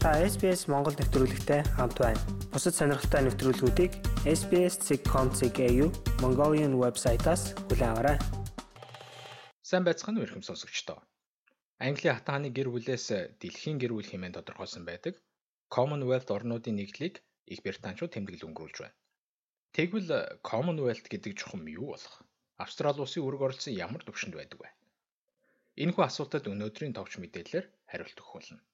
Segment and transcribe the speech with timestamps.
[0.00, 2.16] Та SBS Монгол нэвтрүүлэгтэй хамт байна.
[2.48, 3.92] Бусад сонирхолтой нэвтрүүлгүүдийг
[4.24, 5.60] SBS.com.cg
[6.24, 8.16] Mongolian вебсайтаас хүлээн аваарай.
[9.60, 11.04] Сайн байцгаана уу ихэм сонсогчдоо.
[11.84, 15.20] Английн хатан хааны гэр бүлээс дэлхийн гэр бүл хэмээн тодорхойлсон байдаг
[15.68, 18.96] Commonwealth орнуудын нэгдлийг Их Британчууд тэмдэглэл өнгөрүүлж байна.
[19.76, 22.24] Тэгвэл Commonwealth гэдэг чухам юу болох?
[22.56, 24.72] Австрали улсын үүрэг оролцсон ямар төвшөнд байдаг вэ?
[25.76, 28.64] Энэхүү асуултад өнөөдрийн товч мэдээлэлээр хариулт болно.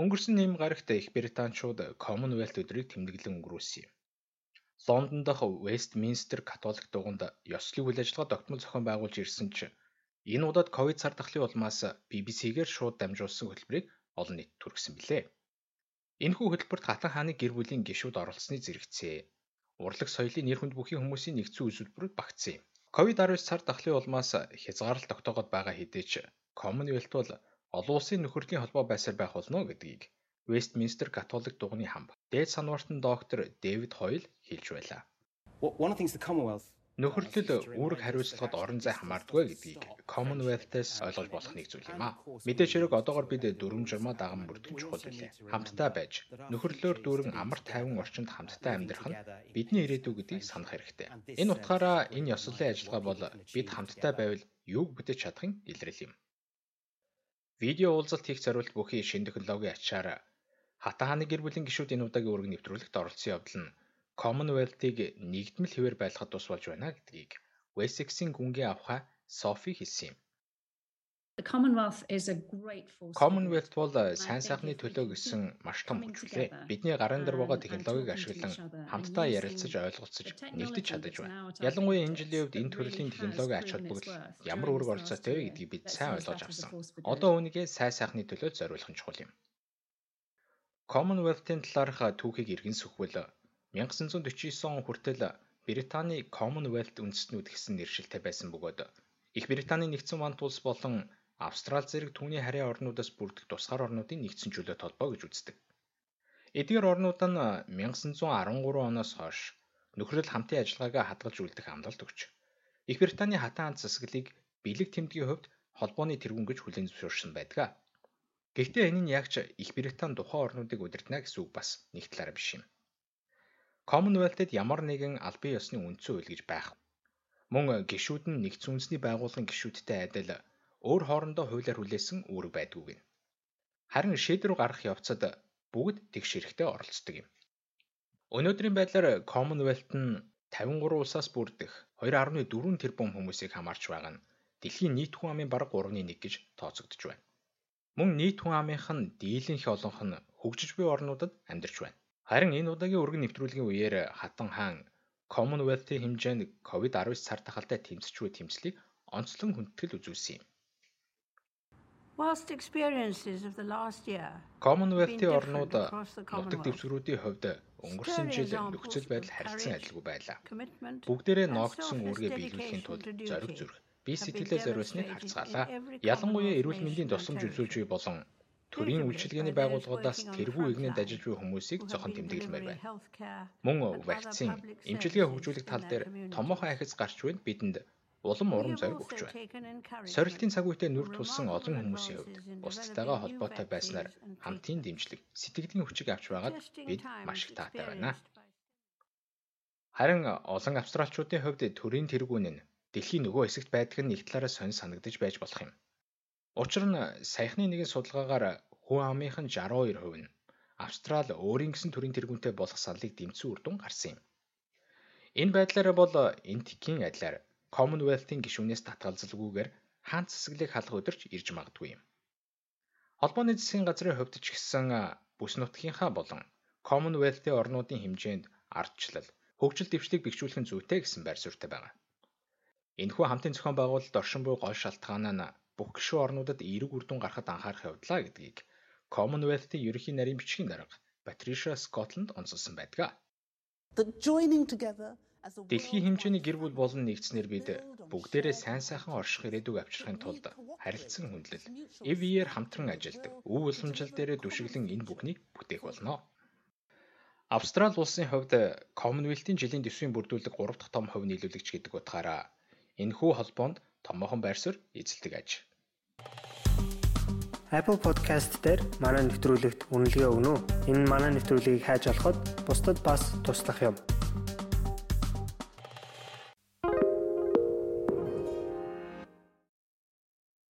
[0.00, 3.92] Өнгөрсөн нэм гарагт Их Британчууд Commonwealth өдрийг тэмдэглэн өнгөрүүлсэн юм.
[4.88, 7.22] Лондон дахь Westminster католик дугуйнд
[7.56, 9.68] ёслолын үйл ажиллагаа тогтмол зохион байгуулж ирсэн ч
[10.34, 11.78] энэ удаад ковид цар тахлын улмаас
[12.08, 13.86] BBC-гээр шууд дамжуулсан хөтөлбөрийг
[14.20, 15.22] олон нийтэд хүргэсэн билээ.
[16.24, 19.16] Энэхүү хөтөлбөрт хатан хааны гэр бүлийн гишүүд оролцсны зэрэгцээ.
[19.84, 22.64] Урлаг соёлын нэр хүнд бүхий хүмүүсийн нэгдсэн үзүүлбэрүүд багтсан юм.
[22.96, 24.30] Ковид-19 цар тахлын улмаас
[24.62, 26.12] хязгаарлалт тогтоогод байгаа хэдий ч
[26.56, 27.30] Commonwealth бол
[27.78, 30.02] олон улсын нөхөрлөлийн холбоо байсаар байх болно гэдгийг
[30.52, 35.02] Westminster католик дугны хамб дээд санвартан доктор Дэвид Хойл хэлж байлаа.
[37.00, 42.20] Нөхөрлөл үүрэг хариуцлагад орон зай хамаардгүй гэдгийг Commonwealth-аас ойлгож болох нэг зүйл юм аа.
[42.44, 45.32] Мэдээж хэрэг одоогор бид дүрм журмаа даган бүрдэх чухал билээ.
[45.48, 46.12] Хамтдаа байж
[46.52, 49.18] нөхөрлөөр дүүрэн амар тайван орчинд хамтдаа амьдрах нь
[49.56, 51.08] бидний ирээдүй гэдгийг санах хэрэгтэй.
[51.40, 53.22] Энэ утгаараа энэ ёслолын ажиллагаа бол
[53.56, 56.12] бид хамтдаа байвал юуг бүтээж чадахын илрэл юм.
[57.62, 60.06] Видео уулзалт хийх зорилт бүхий шин технологийн ачаар
[60.84, 63.74] хатан хааны гэр бүлийн гишүүд энэ удаагийн үүрэг нэвтрүүлэгт оролцсон явдал нь
[64.20, 64.98] Commonwealth-ыг
[65.32, 67.32] нэгдмэл хэвээр байлгахад тус болж байна гэдгийг
[67.78, 69.00] Wessex-ийн гүнгийн авхай
[69.40, 70.16] Софи хэлсэн юм.
[73.20, 76.68] Commonwealth бол сайн сайхны төлөө гэсэн маш том хүч үлээ.
[76.68, 78.52] Бидний гарын дээр байгаа технологиг ашиглан
[78.92, 81.48] хамтдаа ярилцаж ойлголцож нэгдэж чадаж байна.
[81.68, 84.12] Ялангуяа энэ жилийн үед энэ төрлийн технологийн ач холбогдол
[84.44, 86.68] ямар үүрэг оролцоотой вэ гэдгийг бид сайн ойлгож авсан.
[87.00, 89.32] Одоо үүнийгээ сайн сайхны төлөө зориулах нь чухал юм.
[90.92, 93.24] Commonwealth-ийн талаарх түүхийг эргэн сүхвэл
[93.72, 95.32] 1949 он хүртэл
[95.64, 98.84] Британий Commonwealth үндэстнүүд гэсэн нэршилтэй байсан бөгөөд
[99.32, 104.76] Их Британий нэгдсэн улс болон Австрали зэрэг түүний харьяа орнуудаас бүрдэх тусгаар орнуудын нэгдсэн чөлөө
[104.80, 105.56] толгой гэж үздэг.
[106.60, 107.38] Эдгээр орнууд нь
[107.80, 109.38] 1913 оноос хойш
[109.98, 112.18] нөхрөл хамтын ажиллагаагаа хадгалж үлдэх амлалт өгч
[112.90, 114.26] Их Британий хатан анц засаглалыг
[114.64, 115.44] бэлэг тэмдгийн хувьд
[115.78, 117.68] холбооны тэргүүн гэж хүлээн зөвшөөрсөн байдаг.
[118.56, 122.36] Гэхдээ энэ нь яг ч Их Британи тухайн орнуудыг удирдана гэсэн үг бас нэг талаараа
[122.36, 122.62] биш юм.
[123.90, 126.66] Commonwealth-д ямар нэгэн албан ёсны үндсэн хууль гэж байх.
[127.52, 130.30] Мөн гишүүд нь нэгдсэн үндэсний байгууллагын гишүүдтэй адил
[130.90, 133.00] өөр хоорондоо хуулиар хүлээсэн үүрэг байдгүй гин.
[133.92, 135.22] Харин шийдвэр гаргах явцад
[135.74, 137.28] бүгд тэгш хэрэгтэй оролцдог юм.
[138.36, 140.20] Өнөөдрийн байдлаар Commonwealth нь
[140.52, 144.22] 53 улсаас бүрдэх 2.4 тэрбум хүмүүсийг хамаарч байгаа нь
[144.60, 147.24] дэлхийн нийт хүн амын бараг 3.1 гэж тооцогдож байна.
[147.98, 151.98] Мөн нийт хүн амынх нь дийлэнх олонх нь хөгжиж буй орнуудад амьдарч байна.
[152.30, 154.76] Харин энэ удаагийн өргөн нэвтрүүлгийн үеэр хатан хаан
[155.34, 158.76] Commonwealth-ийн хэмжээнд COVID-19 цар тахалтай тэмцэчгүй тэмцлийг
[159.18, 160.44] онцлон хүндэтгэл үзүүлсэн юм.
[164.64, 165.74] Commonwealth-ийн орнууд
[166.36, 167.44] нутаг дэвсгэрүүдийн хувьд
[167.86, 170.36] өнгөрсөн жил нөхцөл байдал харилцан адилгүй байлаа.
[171.08, 173.74] Бүгдээрээ ноогдсон үүргээ биелүүлэхийн тулд зориг зүрх
[174.04, 175.66] бие сэтгэлээ зориулсныг харцгаалаа.
[176.12, 178.16] Ялангуяа эрүүл мэндийн тусламж үзүүлж буй болон
[178.74, 182.82] төрийн үйлчилгээний байгууллагуудаас тэргүй игнэнд ажиллаж буй хүмүүсийг зохон тэмдэглэмээр байна.
[183.66, 183.76] Мөн
[184.08, 184.50] вакцин,
[184.90, 187.76] эмчилгээ хөгжүүлэх тал дээр томоохон ахиц гарч буйнд бидэнд
[188.30, 189.82] улам урам зориг өгч байна.
[190.14, 194.08] Сорилтын цаг үедээ нүр тулсан олон хүмүүсийн хувьд бусдтайгаа холбоотой байснаар
[194.44, 196.56] хамтын дэмжлэг, сэтгэлийн хүчийг авч байгаад
[196.88, 198.10] бид маш их таатай байна.
[199.98, 200.22] Харин
[200.56, 202.62] олон австралчуудын хувьд төрийн тэргүүн нь
[202.94, 205.72] дэлхийн нөгөө хэсэгт байдаг нь нэг талаараа сонь санагдаж байж болох юм.
[206.62, 206.98] Учир нь
[207.32, 208.44] саяхны нэгэн судалгаагаар
[208.84, 210.32] хүн амынх нь 62% нь
[210.86, 214.20] Австрали өөрийн гэсэн төрийн тэргүүнтэй болох саналыг дэмцсэн үр дүн гарсан юм.
[215.40, 216.14] Энэ байдлаараа бол
[216.52, 217.36] энтхийн адилаар
[217.76, 219.68] Commonwealth-ийн гишүүнээс татгалзалгүйгээр
[220.10, 222.02] хаан засаглыг халах өдөрч ирж магадгүй юм.
[223.20, 224.86] Холбооны засгийн газрын хувьд ч гэсэн
[225.38, 226.42] бүс нутгийнхаа болон
[226.88, 228.44] Commonwealth-ийн орнуудын хэмжээнд
[228.80, 229.28] ардчлал,
[229.60, 231.92] хөгжил дэвшлиг бэхжүүлэх зүйтэй гэсэн байр суурьтай байгаа.
[233.02, 237.20] Энэхүү хамтын зохион байгуулалт оршин буй гол шалтгаан нь бүх гишүүн орнуудад эерэг үр дүн
[237.22, 238.58] гарахад анхаарах явдлаа гэдгийг
[239.14, 243.16] Commonwealth-ийн ерөнхий нарийн бичгийн дарга Patricia Scotland онцолсон байдаг.
[245.42, 247.68] Дэлхийн хэмжээний гэр бүл болон нэгдснээр бид
[248.06, 250.44] бүгдээрээ сайн сайхан орших ирээдүг авчрахын тулд
[250.78, 251.66] харилцан хүндлэл,
[252.06, 256.22] эвээр хамтран ажилдаг, өв уламжлал дээр дүшиглэн энэ бүхнийг бүтээх болно.
[257.50, 258.54] Австрали улсын хувьд
[258.94, 262.46] Commonwealth-ийн жилийн дэвсгэрийн бүрдүүлэг 3 дахь том хувь нийлүүлэгч гэдэг утгаараа
[263.02, 265.48] энэхүү холбоонд томоохон байр суурь эзэлдэг аж.
[267.74, 270.60] Apple Podcast дээр манай нэвтрүүлэгт үнэлгээ өгнө үү?
[270.92, 272.36] Энэ манай нэвтрүүлгийг хайж олоход
[272.68, 273.96] бусдад бас туслах юм.